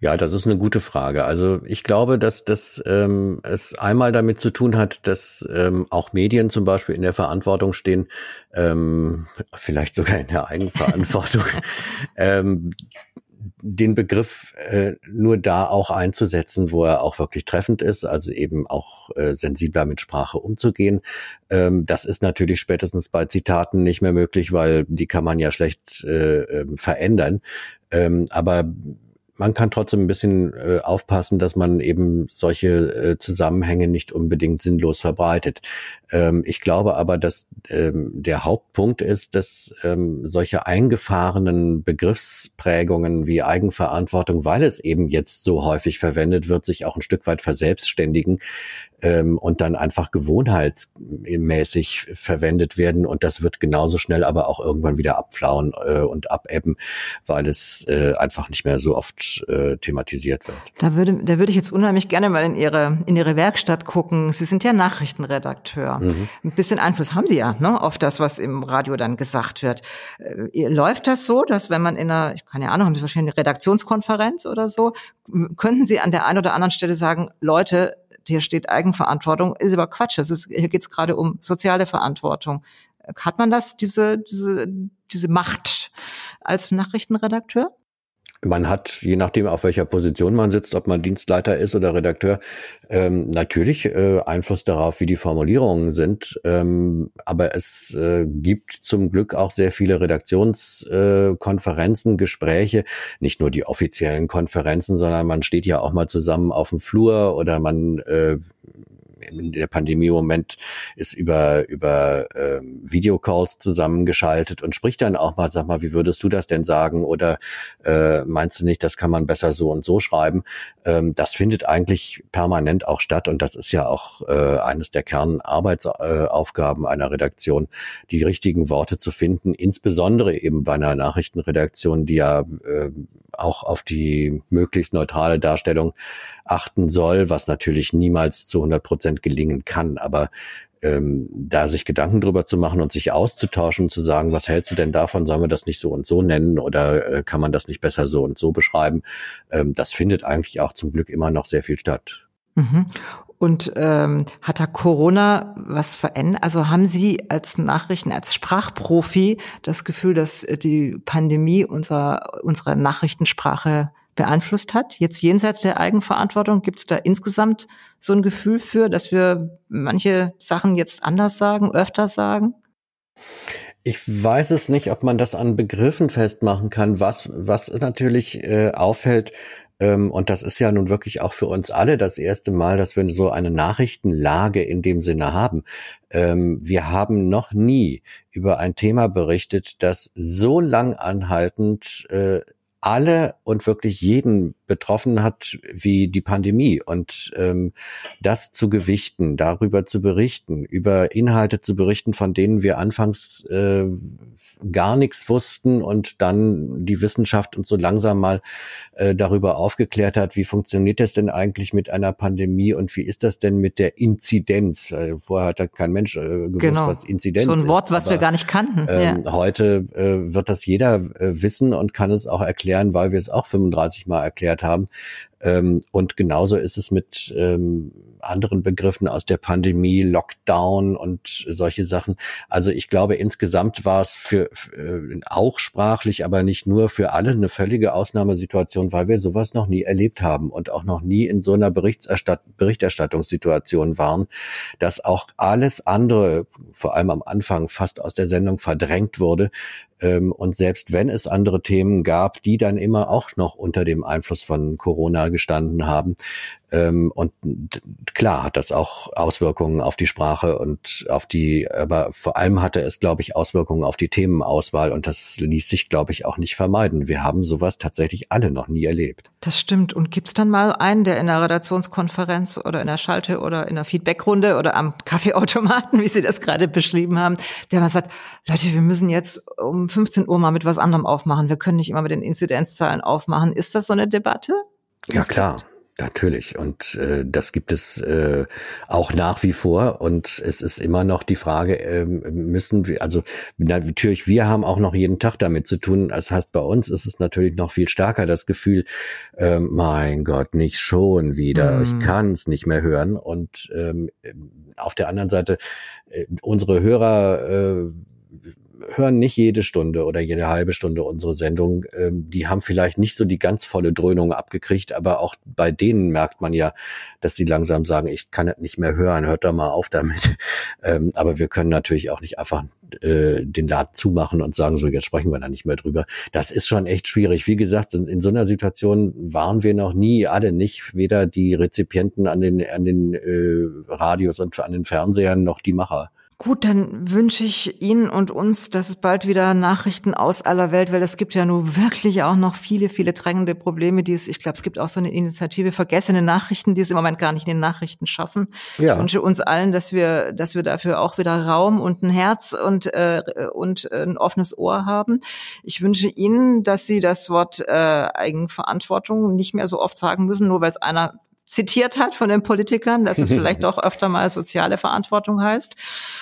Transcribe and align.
Ja, 0.00 0.16
das 0.16 0.32
ist 0.32 0.46
eine 0.46 0.58
gute 0.58 0.80
Frage. 0.80 1.24
Also 1.24 1.60
ich 1.64 1.82
glaube, 1.82 2.18
dass 2.18 2.44
das 2.44 2.82
ähm, 2.86 3.40
es 3.42 3.76
einmal 3.78 4.12
damit 4.12 4.40
zu 4.40 4.50
tun 4.50 4.76
hat, 4.76 5.06
dass 5.06 5.46
ähm, 5.52 5.86
auch 5.90 6.12
Medien 6.12 6.50
zum 6.50 6.64
Beispiel 6.64 6.94
in 6.94 7.02
der 7.02 7.12
Verantwortung 7.12 7.72
stehen, 7.72 8.08
ähm, 8.54 9.26
vielleicht 9.54 9.94
sogar 9.94 10.18
in 10.18 10.26
der 10.26 10.48
Eigenverantwortung, 10.48 11.44
ähm, 12.16 12.72
den 13.62 13.94
Begriff 13.94 14.54
äh, 14.56 14.92
nur 15.08 15.36
da 15.38 15.66
auch 15.66 15.90
einzusetzen, 15.90 16.72
wo 16.72 16.84
er 16.84 17.02
auch 17.02 17.18
wirklich 17.18 17.44
treffend 17.44 17.82
ist, 17.82 18.04
also 18.04 18.32
eben 18.32 18.66
auch 18.66 19.10
äh, 19.16 19.34
sensibler 19.34 19.84
mit 19.84 20.00
Sprache 20.00 20.38
umzugehen. 20.38 21.00
Ähm, 21.50 21.86
das 21.86 22.04
ist 22.04 22.22
natürlich 22.22 22.60
spätestens 22.60 23.08
bei 23.08 23.24
Zitaten 23.26 23.82
nicht 23.82 24.02
mehr 24.02 24.12
möglich, 24.12 24.52
weil 24.52 24.84
die 24.88 25.06
kann 25.06 25.24
man 25.24 25.38
ja 25.38 25.52
schlecht 25.52 26.04
äh, 26.04 26.42
ähm, 26.42 26.76
verändern. 26.76 27.40
Ähm, 27.90 28.26
aber 28.30 28.64
man 29.38 29.54
kann 29.54 29.70
trotzdem 29.70 30.02
ein 30.02 30.06
bisschen 30.06 30.52
äh, 30.54 30.80
aufpassen, 30.82 31.38
dass 31.38 31.56
man 31.56 31.80
eben 31.80 32.26
solche 32.30 32.68
äh, 32.68 33.18
Zusammenhänge 33.18 33.88
nicht 33.88 34.12
unbedingt 34.12 34.62
sinnlos 34.62 35.00
verbreitet. 35.00 35.60
Ähm, 36.10 36.42
ich 36.46 36.60
glaube 36.60 36.96
aber, 36.96 37.18
dass 37.18 37.46
ähm, 37.68 38.12
der 38.14 38.44
Hauptpunkt 38.44 39.02
ist, 39.02 39.34
dass 39.34 39.74
ähm, 39.84 40.26
solche 40.26 40.66
eingefahrenen 40.66 41.84
Begriffsprägungen 41.84 43.26
wie 43.26 43.42
Eigenverantwortung, 43.42 44.44
weil 44.44 44.62
es 44.62 44.80
eben 44.80 45.08
jetzt 45.08 45.44
so 45.44 45.64
häufig 45.64 45.98
verwendet 45.98 46.48
wird, 46.48 46.64
sich 46.64 46.84
auch 46.84 46.96
ein 46.96 47.02
Stück 47.02 47.26
weit 47.26 47.42
verselbstständigen 47.42 48.40
ähm, 49.06 49.38
und 49.38 49.60
dann 49.60 49.76
einfach 49.76 50.10
gewohnheitsmäßig 50.10 52.08
verwendet 52.14 52.76
werden. 52.76 53.06
Und 53.06 53.22
das 53.24 53.42
wird 53.42 53.60
genauso 53.60 53.98
schnell 53.98 54.24
aber 54.24 54.48
auch 54.48 54.58
irgendwann 54.60 54.98
wieder 54.98 55.16
abflauen 55.18 55.72
äh, 55.84 56.00
und 56.00 56.30
abebben, 56.30 56.76
weil 57.26 57.46
es 57.46 57.84
äh, 57.88 58.14
einfach 58.16 58.48
nicht 58.48 58.64
mehr 58.64 58.78
so 58.78 58.96
oft 58.96 59.44
äh, 59.48 59.76
thematisiert 59.76 60.46
wird. 60.48 60.56
Da 60.78 60.94
würde, 60.94 61.14
da 61.22 61.38
würde 61.38 61.50
ich 61.50 61.56
jetzt 61.56 61.72
unheimlich 61.72 62.08
gerne 62.08 62.30
mal 62.30 62.44
in 62.44 62.54
Ihre, 62.54 62.98
in 63.06 63.16
Ihre 63.16 63.36
Werkstatt 63.36 63.84
gucken. 63.84 64.32
Sie 64.32 64.44
sind 64.44 64.64
ja 64.64 64.72
Nachrichtenredakteur. 64.72 66.00
Mhm. 66.00 66.28
Ein 66.44 66.50
bisschen 66.52 66.78
Einfluss 66.78 67.14
haben 67.14 67.26
Sie 67.26 67.36
ja 67.36 67.54
ne, 67.58 67.80
auf 67.80 67.98
das, 67.98 68.20
was 68.20 68.38
im 68.38 68.62
Radio 68.62 68.96
dann 68.96 69.16
gesagt 69.16 69.62
wird. 69.62 69.82
Äh, 70.18 70.68
läuft 70.68 71.06
das 71.06 71.26
so, 71.26 71.44
dass 71.44 71.70
wenn 71.70 71.82
man 71.82 71.96
in 71.96 72.10
einer, 72.10 72.34
ich 72.34 72.44
keine 72.44 72.70
Ahnung, 72.70 72.86
haben 72.86 72.94
Sie 72.94 73.02
wahrscheinlich 73.02 73.34
eine 73.34 73.38
Redaktionskonferenz 73.38 74.46
oder 74.46 74.68
so, 74.68 74.92
könnten 75.56 75.86
Sie 75.86 76.00
an 76.00 76.10
der 76.10 76.26
einen 76.26 76.38
oder 76.38 76.54
anderen 76.54 76.70
Stelle 76.70 76.94
sagen, 76.94 77.30
Leute, 77.40 77.96
hier 78.28 78.40
steht 78.40 78.68
Eigenverantwortung, 78.68 79.56
ist 79.56 79.72
aber 79.72 79.86
Quatsch. 79.86 80.18
Es 80.18 80.30
ist, 80.30 80.48
hier 80.48 80.68
geht 80.68 80.82
es 80.82 80.90
gerade 80.90 81.16
um 81.16 81.38
soziale 81.40 81.86
Verantwortung. 81.86 82.64
Hat 83.18 83.38
man 83.38 83.50
das, 83.50 83.76
diese, 83.76 84.18
diese, 84.18 84.66
diese 85.12 85.28
Macht 85.28 85.90
als 86.40 86.70
Nachrichtenredakteur? 86.70 87.76
Man 88.44 88.68
hat, 88.68 89.00
je 89.00 89.16
nachdem, 89.16 89.46
auf 89.46 89.64
welcher 89.64 89.86
Position 89.86 90.34
man 90.34 90.50
sitzt, 90.50 90.74
ob 90.74 90.86
man 90.86 91.00
Dienstleiter 91.02 91.56
ist 91.56 91.74
oder 91.74 91.94
Redakteur, 91.94 92.38
ähm, 92.90 93.30
natürlich 93.30 93.86
äh, 93.86 94.20
Einfluss 94.24 94.64
darauf, 94.64 95.00
wie 95.00 95.06
die 95.06 95.16
Formulierungen 95.16 95.92
sind. 95.92 96.38
Ähm, 96.44 97.10
aber 97.24 97.56
es 97.56 97.94
äh, 97.94 98.26
gibt 98.26 98.72
zum 98.72 99.10
Glück 99.10 99.34
auch 99.34 99.50
sehr 99.50 99.72
viele 99.72 100.00
Redaktionskonferenzen, 100.00 102.14
äh, 102.14 102.16
Gespräche, 102.16 102.84
nicht 103.20 103.40
nur 103.40 103.50
die 103.50 103.66
offiziellen 103.66 104.28
Konferenzen, 104.28 104.98
sondern 104.98 105.26
man 105.26 105.42
steht 105.42 105.64
ja 105.66 105.80
auch 105.80 105.92
mal 105.92 106.08
zusammen 106.08 106.52
auf 106.52 106.70
dem 106.70 106.80
Flur 106.80 107.36
oder 107.36 107.58
man 107.58 107.98
äh, 108.00 108.38
in 109.20 109.52
der 109.52 109.66
Pandemie-Moment 109.66 110.56
ist 110.96 111.14
über, 111.14 111.68
über 111.68 112.26
ähm, 112.34 112.80
Videocalls 112.84 113.58
zusammengeschaltet 113.58 114.62
und 114.62 114.74
spricht 114.74 115.02
dann 115.02 115.16
auch 115.16 115.36
mal, 115.36 115.50
sag 115.50 115.66
mal, 115.66 115.82
wie 115.82 115.92
würdest 115.92 116.22
du 116.22 116.28
das 116.28 116.46
denn 116.46 116.64
sagen? 116.64 117.04
Oder 117.04 117.38
äh, 117.84 118.24
meinst 118.24 118.60
du 118.60 118.64
nicht, 118.64 118.82
das 118.82 118.96
kann 118.96 119.10
man 119.10 119.26
besser 119.26 119.52
so 119.52 119.70
und 119.70 119.84
so 119.84 120.00
schreiben? 120.00 120.44
Ähm, 120.84 121.14
das 121.14 121.34
findet 121.34 121.66
eigentlich 121.66 122.24
permanent 122.32 122.86
auch 122.86 123.00
statt 123.00 123.28
und 123.28 123.42
das 123.42 123.54
ist 123.54 123.72
ja 123.72 123.86
auch 123.86 124.22
äh, 124.28 124.58
eines 124.58 124.90
der 124.90 125.02
Kernarbeitsaufgaben 125.02 126.84
äh, 126.84 126.88
einer 126.88 127.10
Redaktion, 127.10 127.68
die 128.10 128.22
richtigen 128.22 128.68
Worte 128.68 128.98
zu 128.98 129.10
finden, 129.10 129.54
insbesondere 129.54 130.36
eben 130.36 130.64
bei 130.64 130.74
einer 130.74 130.94
Nachrichtenredaktion, 130.94 132.06
die 132.06 132.16
ja 132.16 132.40
äh, 132.40 132.90
auch 133.32 133.64
auf 133.64 133.82
die 133.82 134.42
möglichst 134.48 134.92
neutrale 134.92 135.38
Darstellung 135.38 135.92
achten 136.44 136.90
soll, 136.90 137.28
was 137.28 137.46
natürlich 137.46 137.92
niemals 137.92 138.46
zu 138.46 138.58
100 138.58 138.82
Prozent 138.82 139.05
gelingen 139.14 139.64
kann. 139.64 139.96
Aber 139.98 140.30
ähm, 140.82 141.28
da 141.30 141.68
sich 141.68 141.84
Gedanken 141.84 142.20
drüber 142.20 142.46
zu 142.46 142.56
machen 142.56 142.80
und 142.80 142.92
sich 142.92 143.12
auszutauschen, 143.12 143.88
zu 143.88 144.02
sagen, 144.02 144.32
was 144.32 144.48
hältst 144.48 144.70
du 144.70 144.74
denn 144.74 144.92
davon, 144.92 145.26
sollen 145.26 145.40
wir 145.40 145.48
das 145.48 145.66
nicht 145.66 145.80
so 145.80 145.90
und 145.90 146.06
so 146.06 146.22
nennen 146.22 146.58
oder 146.58 147.08
äh, 147.08 147.22
kann 147.22 147.40
man 147.40 147.52
das 147.52 147.68
nicht 147.68 147.80
besser 147.80 148.06
so 148.06 148.22
und 148.22 148.38
so 148.38 148.52
beschreiben, 148.52 149.02
ähm, 149.50 149.74
das 149.74 149.92
findet 149.92 150.24
eigentlich 150.24 150.60
auch 150.60 150.72
zum 150.72 150.92
Glück 150.92 151.08
immer 151.08 151.30
noch 151.30 151.44
sehr 151.44 151.62
viel 151.62 151.78
statt. 151.78 152.26
Mhm. 152.54 152.86
Und 153.38 153.72
ähm, 153.76 154.24
hat 154.40 154.60
da 154.60 154.66
Corona 154.66 155.54
was 155.58 155.94
verändert? 155.94 156.42
Also 156.42 156.68
haben 156.68 156.86
Sie 156.86 157.28
als 157.28 157.58
Nachrichten, 157.58 158.10
als 158.10 158.34
Sprachprofi 158.34 159.36
das 159.60 159.84
Gefühl, 159.84 160.14
dass 160.14 160.42
äh, 160.42 160.56
die 160.56 160.96
Pandemie 161.04 161.64
unser, 161.64 162.42
unsere 162.44 162.76
Nachrichtensprache 162.76 163.90
beeinflusst 164.16 164.74
hat? 164.74 164.98
Jetzt 164.98 165.22
jenseits 165.22 165.60
der 165.60 165.78
Eigenverantwortung, 165.78 166.62
gibt 166.62 166.80
es 166.80 166.86
da 166.86 166.96
insgesamt 166.96 167.68
so 167.98 168.12
ein 168.12 168.22
Gefühl 168.22 168.58
für, 168.58 168.90
dass 168.90 169.12
wir 169.12 169.58
manche 169.68 170.34
Sachen 170.38 170.74
jetzt 170.74 171.04
anders 171.04 171.38
sagen, 171.38 171.72
öfter 171.72 172.08
sagen? 172.08 172.54
Ich 173.84 174.00
weiß 174.06 174.50
es 174.50 174.68
nicht, 174.68 174.90
ob 174.90 175.04
man 175.04 175.16
das 175.16 175.36
an 175.36 175.54
Begriffen 175.54 176.10
festmachen 176.10 176.70
kann. 176.70 176.98
Was, 176.98 177.30
was 177.32 177.70
natürlich 177.70 178.42
äh, 178.42 178.72
auffällt, 178.72 179.30
ähm, 179.78 180.10
und 180.10 180.30
das 180.30 180.42
ist 180.42 180.58
ja 180.58 180.72
nun 180.72 180.88
wirklich 180.88 181.20
auch 181.20 181.32
für 181.34 181.46
uns 181.46 181.70
alle 181.70 181.96
das 181.98 182.18
erste 182.18 182.50
Mal, 182.50 182.78
dass 182.78 182.96
wir 182.96 183.08
so 183.12 183.30
eine 183.30 183.50
Nachrichtenlage 183.50 184.62
in 184.62 184.80
dem 184.82 185.02
Sinne 185.02 185.34
haben. 185.34 185.64
Ähm, 186.10 186.60
wir 186.62 186.90
haben 186.90 187.28
noch 187.28 187.52
nie 187.52 188.02
über 188.30 188.58
ein 188.58 188.74
Thema 188.74 189.08
berichtet, 189.08 189.82
das 189.82 190.10
so 190.14 190.60
lang 190.60 190.94
anhaltend 190.94 192.06
äh, 192.10 192.40
alle 192.86 193.36
und 193.44 193.66
wirklich 193.66 194.02
jeden 194.02 194.55
betroffen 194.66 195.22
hat 195.22 195.58
wie 195.72 196.08
die 196.08 196.20
Pandemie. 196.20 196.82
Und 196.82 197.32
ähm, 197.36 197.72
das 198.20 198.50
zu 198.50 198.68
gewichten, 198.68 199.36
darüber 199.36 199.84
zu 199.86 200.00
berichten, 200.00 200.64
über 200.64 201.14
Inhalte 201.14 201.60
zu 201.60 201.76
berichten, 201.76 202.14
von 202.14 202.34
denen 202.34 202.62
wir 202.62 202.78
anfangs 202.78 203.44
äh, 203.46 203.84
gar 204.72 204.96
nichts 204.96 205.28
wussten 205.28 205.82
und 205.82 206.22
dann 206.22 206.84
die 206.86 207.00
Wissenschaft 207.02 207.56
uns 207.56 207.68
so 207.68 207.76
langsam 207.76 208.18
mal 208.18 208.40
äh, 208.92 209.14
darüber 209.14 209.58
aufgeklärt 209.58 210.16
hat, 210.16 210.36
wie 210.36 210.44
funktioniert 210.44 211.00
das 211.00 211.12
denn 211.12 211.28
eigentlich 211.28 211.72
mit 211.72 211.90
einer 211.90 212.12
Pandemie 212.12 212.72
und 212.72 212.94
wie 212.96 213.02
ist 213.02 213.22
das 213.22 213.38
denn 213.38 213.58
mit 213.58 213.78
der 213.78 213.98
Inzidenz? 213.98 214.90
Weil 214.90 215.18
vorher 215.18 215.48
hat 215.48 215.60
da 215.60 215.66
kein 215.66 215.92
Mensch 215.92 216.16
äh, 216.16 216.20
gewusst, 216.20 216.60
genau. 216.60 216.86
was 216.88 217.04
Inzidenz 217.04 217.46
ist. 217.46 217.58
So 217.58 217.64
ein 217.64 217.68
Wort, 217.68 217.88
ist. 217.88 217.92
was 217.92 218.06
Aber, 218.06 218.14
wir 218.14 218.18
gar 218.18 218.32
nicht 218.32 218.48
kannten. 218.48 218.86
Ähm, 218.88 219.22
ja. 219.24 219.32
Heute 219.32 219.86
äh, 219.94 220.34
wird 220.34 220.48
das 220.48 220.64
jeder 220.64 220.94
äh, 221.20 221.42
wissen 221.42 221.74
und 221.74 221.92
kann 221.92 222.10
es 222.10 222.26
auch 222.26 222.40
erklären, 222.40 222.94
weil 222.94 223.12
wir 223.12 223.18
es 223.18 223.28
auch 223.28 223.46
35 223.46 224.06
Mal 224.06 224.22
erklärt 224.22 224.55
haben. 224.62 224.88
Ähm, 225.40 225.82
und 225.92 226.16
genauso 226.16 226.56
ist 226.56 226.78
es 226.78 226.90
mit 226.90 227.34
ähm, 227.36 227.92
anderen 228.20 228.62
Begriffen 228.62 229.06
aus 229.06 229.24
der 229.24 229.36
Pandemie, 229.36 230.02
Lockdown 230.02 230.96
und 230.96 231.46
solche 231.48 231.84
Sachen. 231.84 232.16
Also 232.48 232.70
ich 232.70 232.88
glaube, 232.88 233.16
insgesamt 233.16 233.84
war 233.84 234.00
es 234.00 234.14
für, 234.14 234.50
äh, 234.76 235.20
auch 235.26 235.58
sprachlich, 235.58 236.24
aber 236.24 236.42
nicht 236.42 236.66
nur 236.66 236.88
für 236.88 237.12
alle 237.12 237.30
eine 237.30 237.48
völlige 237.48 237.92
Ausnahmesituation, 237.92 238.92
weil 238.92 239.08
wir 239.08 239.18
sowas 239.18 239.54
noch 239.54 239.66
nie 239.66 239.82
erlebt 239.82 240.22
haben 240.22 240.50
und 240.50 240.70
auch 240.70 240.84
noch 240.84 241.02
nie 241.02 241.26
in 241.26 241.42
so 241.42 241.52
einer 241.52 241.70
Berichterstatt 241.70 242.40
Berichterstattungssituation 242.56 243.98
waren, 243.98 244.26
dass 244.78 245.04
auch 245.04 245.28
alles 245.36 245.86
andere, 245.86 246.46
vor 246.72 246.96
allem 246.96 247.10
am 247.10 247.22
Anfang, 247.24 247.68
fast 247.68 248.00
aus 248.00 248.14
der 248.14 248.26
Sendung 248.26 248.58
verdrängt 248.58 249.20
wurde, 249.20 249.50
ähm, 250.00 250.32
und 250.32 250.56
selbst 250.56 250.92
wenn 250.92 251.08
es 251.08 251.26
andere 251.26 251.62
Themen 251.62 252.02
gab, 252.04 252.42
die 252.42 252.58
dann 252.58 252.76
immer 252.76 253.08
auch 253.08 253.30
noch 253.36 253.54
unter 253.54 253.84
dem 253.84 254.04
Einfluss 254.04 254.42
von 254.42 254.76
Corona 254.76 255.25
gestanden 255.30 255.86
haben, 255.86 256.16
ähm, 256.72 257.12
und 257.14 257.32
klar 258.14 258.42
hat 258.42 258.56
das 258.56 258.72
auch 258.72 259.08
Auswirkungen 259.14 259.80
auf 259.80 259.94
die 259.94 260.06
Sprache 260.06 260.58
und 260.58 261.06
auf 261.08 261.24
die, 261.26 261.70
aber 261.70 262.10
vor 262.12 262.36
allem 262.36 262.60
hatte 262.60 262.80
es, 262.80 262.98
glaube 262.98 263.22
ich, 263.22 263.36
Auswirkungen 263.36 263.84
auf 263.84 263.96
die 263.96 264.08
Themenauswahl 264.08 264.90
und 264.90 265.06
das 265.06 265.38
ließ 265.38 265.68
sich, 265.68 265.88
glaube 265.88 266.10
ich, 266.10 266.26
auch 266.26 266.38
nicht 266.38 266.56
vermeiden. 266.56 267.06
Wir 267.06 267.22
haben 267.22 267.44
sowas 267.44 267.78
tatsächlich 267.78 268.32
alle 268.32 268.50
noch 268.50 268.66
nie 268.66 268.84
erlebt. 268.84 269.30
Das 269.40 269.60
stimmt. 269.60 269.92
Und 269.92 270.10
gibt's 270.10 270.34
dann 270.34 270.50
mal 270.50 270.72
einen, 270.72 271.04
der 271.04 271.20
in 271.20 271.28
der 271.28 271.40
Redaktionskonferenz 271.40 272.58
oder 272.58 272.80
in 272.80 272.88
der 272.88 272.98
Schalte 272.98 273.38
oder 273.38 273.68
in 273.68 273.76
der 273.76 273.84
Feedbackrunde 273.84 274.56
oder 274.56 274.74
am 274.74 274.94
Kaffeeautomaten, 275.04 276.00
wie 276.00 276.08
Sie 276.08 276.22
das 276.22 276.40
gerade 276.40 276.66
beschrieben 276.66 277.18
haben, 277.18 277.36
der 277.70 277.78
mal 277.78 277.88
sagt, 277.88 278.10
Leute, 278.48 278.72
wir 278.72 278.82
müssen 278.82 279.08
jetzt 279.08 279.48
um 279.56 279.88
15 279.88 280.28
Uhr 280.28 280.38
mal 280.40 280.50
mit 280.50 280.64
was 280.64 280.78
anderem 280.78 281.06
aufmachen. 281.06 281.48
Wir 281.48 281.56
können 281.56 281.76
nicht 281.76 281.90
immer 281.90 282.02
mit 282.02 282.10
den 282.10 282.22
Inzidenzzahlen 282.22 283.02
aufmachen. 283.02 283.52
Ist 283.52 283.76
das 283.76 283.86
so 283.86 283.92
eine 283.92 284.08
Debatte? 284.08 284.52
Ja, 285.08 285.22
klar. 285.22 285.58
Natürlich. 285.98 286.58
Und 286.58 286.94
äh, 286.96 287.24
das 287.26 287.52
gibt 287.52 287.72
es 287.72 287.98
äh, 288.02 288.44
auch 288.86 289.14
nach 289.14 289.42
wie 289.42 289.54
vor. 289.54 290.02
Und 290.02 290.42
es 290.44 290.60
ist 290.60 290.78
immer 290.78 291.04
noch 291.04 291.22
die 291.22 291.36
Frage, 291.36 291.80
äh, 291.80 292.04
müssen 292.04 292.86
wir, 292.86 293.00
also 293.00 293.22
natürlich, 293.56 294.26
wir 294.26 294.46
haben 294.46 294.62
auch 294.62 294.78
noch 294.78 294.94
jeden 294.94 295.18
Tag 295.18 295.38
damit 295.38 295.66
zu 295.66 295.78
tun. 295.78 296.08
Das 296.08 296.30
heißt, 296.30 296.52
bei 296.52 296.60
uns 296.60 296.90
ist 296.90 297.06
es 297.06 297.18
natürlich 297.18 297.56
noch 297.56 297.72
viel 297.72 297.88
stärker 297.88 298.26
das 298.26 298.44
Gefühl, 298.44 298.84
äh, 299.38 299.58
mein 299.58 300.24
Gott, 300.24 300.54
nicht 300.54 300.78
schon 300.80 301.36
wieder. 301.36 301.78
Mm. 301.78 301.82
Ich 301.82 301.98
kann 302.00 302.32
es 302.32 302.46
nicht 302.46 302.66
mehr 302.66 302.82
hören. 302.82 303.16
Und 303.16 303.70
ähm, 303.74 304.10
auf 304.76 304.94
der 304.94 305.08
anderen 305.08 305.30
Seite, 305.30 305.56
äh, 306.10 306.26
unsere 306.42 306.82
Hörer 306.82 307.48
äh, 307.48 307.90
hören 308.94 309.18
nicht 309.18 309.36
jede 309.36 309.62
Stunde 309.62 310.04
oder 310.04 310.20
jede 310.20 310.48
halbe 310.48 310.72
Stunde 310.72 311.02
unsere 311.02 311.34
Sendung. 311.34 311.84
Ähm, 311.96 312.28
die 312.30 312.46
haben 312.46 312.62
vielleicht 312.62 312.98
nicht 312.98 313.16
so 313.16 313.24
die 313.24 313.38
ganz 313.38 313.64
volle 313.64 313.92
Dröhnung 313.92 314.32
abgekriegt, 314.32 314.92
aber 314.92 315.20
auch 315.20 315.34
bei 315.44 315.70
denen 315.70 316.10
merkt 316.10 316.40
man 316.40 316.52
ja, 316.52 316.72
dass 317.20 317.36
sie 317.36 317.44
langsam 317.44 317.84
sagen, 317.84 318.08
ich 318.08 318.30
kann 318.30 318.48
es 318.48 318.58
nicht 318.58 318.78
mehr 318.78 318.96
hören, 318.96 319.26
hört 319.26 319.44
da 319.44 319.52
mal 319.52 319.70
auf 319.70 319.88
damit. 319.88 320.36
Ähm, 320.82 321.10
aber 321.14 321.38
wir 321.38 321.48
können 321.48 321.70
natürlich 321.70 322.10
auch 322.10 322.20
nicht 322.20 322.38
einfach 322.38 322.62
äh, 323.00 323.44
den 323.44 323.66
Laden 323.66 323.94
zumachen 323.94 324.42
und 324.42 324.54
sagen, 324.54 324.78
so 324.78 324.86
jetzt 324.86 325.04
sprechen 325.04 325.32
wir 325.32 325.38
da 325.38 325.48
nicht 325.48 325.64
mehr 325.64 325.76
drüber. 325.76 326.04
Das 326.32 326.50
ist 326.50 326.68
schon 326.68 326.86
echt 326.86 327.08
schwierig. 327.08 327.46
Wie 327.46 327.56
gesagt, 327.56 327.94
in, 327.94 328.06
in 328.06 328.20
so 328.20 328.28
einer 328.28 328.46
Situation 328.46 329.14
waren 329.32 329.62
wir 329.62 329.74
noch 329.74 329.94
nie, 329.94 330.26
alle 330.26 330.52
nicht, 330.52 330.94
weder 330.94 331.26
die 331.26 331.54
Rezipienten 331.54 332.26
an 332.26 332.40
den, 332.40 332.64
an 332.68 332.84
den 332.84 333.14
äh, 333.14 333.92
Radios 333.92 334.38
und 334.38 334.58
an 334.60 334.72
den 334.72 334.84
Fernsehern 334.84 335.42
noch 335.42 335.60
die 335.60 335.72
Macher. 335.72 336.10
Gut, 336.38 336.66
dann 336.66 337.10
wünsche 337.10 337.44
ich 337.44 337.80
Ihnen 337.80 338.10
und 338.10 338.30
uns, 338.30 338.68
dass 338.68 338.90
es 338.90 338.96
bald 338.96 339.26
wieder 339.26 339.54
Nachrichten 339.54 340.12
aus 340.12 340.42
aller 340.42 340.70
Welt, 340.70 340.92
weil 340.92 341.02
es 341.02 341.16
gibt 341.16 341.34
ja 341.34 341.46
nur 341.46 341.76
wirklich 341.76 342.24
auch 342.24 342.36
noch 342.36 342.54
viele, 342.54 342.90
viele 342.90 343.14
drängende 343.14 343.54
Probleme, 343.54 344.02
die 344.02 344.12
es, 344.12 344.28
ich 344.28 344.38
glaube, 344.38 344.54
es 344.54 344.62
gibt 344.62 344.78
auch 344.78 344.90
so 344.90 345.00
eine 345.00 345.10
Initiative 345.10 345.72
vergessene 345.72 346.20
Nachrichten, 346.20 346.74
die 346.74 346.82
es 346.82 346.90
im 346.90 346.96
Moment 346.96 347.16
gar 347.16 347.32
nicht 347.32 347.48
in 347.48 347.54
den 347.54 347.60
Nachrichten 347.60 348.06
schaffen. 348.06 348.48
Ja. 348.76 348.92
Ich 348.92 348.98
wünsche 349.00 349.22
uns 349.22 349.40
allen, 349.40 349.72
dass 349.72 349.94
wir, 349.94 350.34
dass 350.34 350.54
wir 350.54 350.62
dafür 350.62 351.00
auch 351.00 351.16
wieder 351.16 351.46
Raum 351.46 351.80
und 351.80 352.02
ein 352.02 352.10
Herz 352.10 352.52
und, 352.52 352.84
äh, 352.92 353.22
und 353.54 353.90
ein 353.90 354.18
offenes 354.18 354.58
Ohr 354.58 354.84
haben. 354.84 355.20
Ich 355.62 355.80
wünsche 355.80 356.08
Ihnen, 356.08 356.62
dass 356.62 356.86
Sie 356.86 357.00
das 357.00 357.30
Wort 357.30 357.60
äh, 357.60 357.72
Eigenverantwortung 357.72 359.36
nicht 359.36 359.54
mehr 359.54 359.68
so 359.68 359.80
oft 359.80 359.96
sagen 359.96 360.26
müssen, 360.26 360.48
nur 360.48 360.60
weil 360.60 360.68
es 360.68 360.76
einer 360.76 361.14
zitiert 361.46 361.96
hat 361.96 362.14
von 362.14 362.28
den 362.28 362.42
Politikern, 362.42 363.04
dass 363.04 363.18
es 363.18 363.28
vielleicht 363.32 363.62
doch 363.62 363.78
öfter 363.78 364.08
mal 364.08 364.28
soziale 364.28 364.76
Verantwortung 364.78 365.40
heißt 365.40 365.76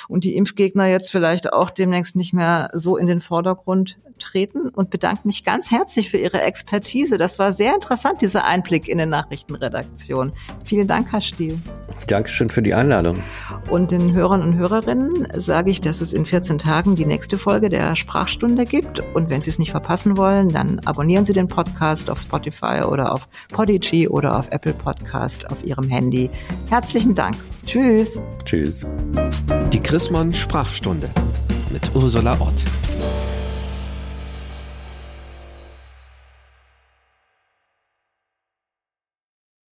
und 0.08 0.24
die 0.24 0.36
Impfgegner 0.36 0.86
jetzt 0.86 1.10
vielleicht 1.10 1.52
auch 1.52 1.70
demnächst 1.70 2.14
nicht 2.14 2.32
mehr 2.32 2.70
so 2.72 2.96
in 2.96 3.06
den 3.06 3.20
Vordergrund 3.20 3.98
treten 4.18 4.68
und 4.68 4.90
bedanke 4.90 5.22
mich 5.24 5.44
ganz 5.44 5.70
herzlich 5.70 6.10
für 6.10 6.18
Ihre 6.18 6.40
Expertise. 6.40 7.18
Das 7.18 7.38
war 7.38 7.52
sehr 7.52 7.74
interessant, 7.74 8.22
dieser 8.22 8.44
Einblick 8.44 8.88
in 8.88 8.98
den 8.98 9.08
Nachrichtenredaktion. 9.10 10.32
Vielen 10.64 10.86
Dank, 10.86 11.12
Herr 11.12 11.20
Stiel. 11.20 11.58
Dankeschön 12.06 12.50
für 12.50 12.62
die 12.62 12.74
Einladung. 12.74 13.22
Und 13.70 13.90
den 13.90 14.12
Hörern 14.12 14.42
und 14.42 14.56
Hörerinnen 14.56 15.28
sage 15.34 15.70
ich, 15.70 15.80
dass 15.80 16.00
es 16.00 16.12
in 16.12 16.26
14 16.26 16.58
Tagen 16.58 16.96
die 16.96 17.06
nächste 17.06 17.38
Folge 17.38 17.68
der 17.68 17.96
Sprachstunde 17.96 18.64
gibt. 18.64 19.00
Und 19.14 19.30
wenn 19.30 19.42
Sie 19.42 19.50
es 19.50 19.58
nicht 19.58 19.70
verpassen 19.70 20.16
wollen, 20.16 20.50
dann 20.50 20.80
abonnieren 20.80 21.24
Sie 21.24 21.32
den 21.32 21.48
Podcast 21.48 22.10
auf 22.10 22.20
Spotify 22.20 22.82
oder 22.82 23.12
auf 23.12 23.28
Podigy 23.48 24.08
oder 24.08 24.38
auf 24.38 24.48
Apple 24.50 24.74
Podcast 24.74 25.50
auf 25.50 25.64
Ihrem 25.64 25.88
Handy. 25.88 26.30
Herzlichen 26.68 27.14
Dank. 27.14 27.36
Tschüss. 27.66 28.20
Tschüss. 28.44 28.84
Die 29.72 29.80
Chrismon 29.80 30.34
Sprachstunde 30.34 31.10
mit 31.70 31.94
Ursula 31.94 32.38
Ott. 32.40 32.64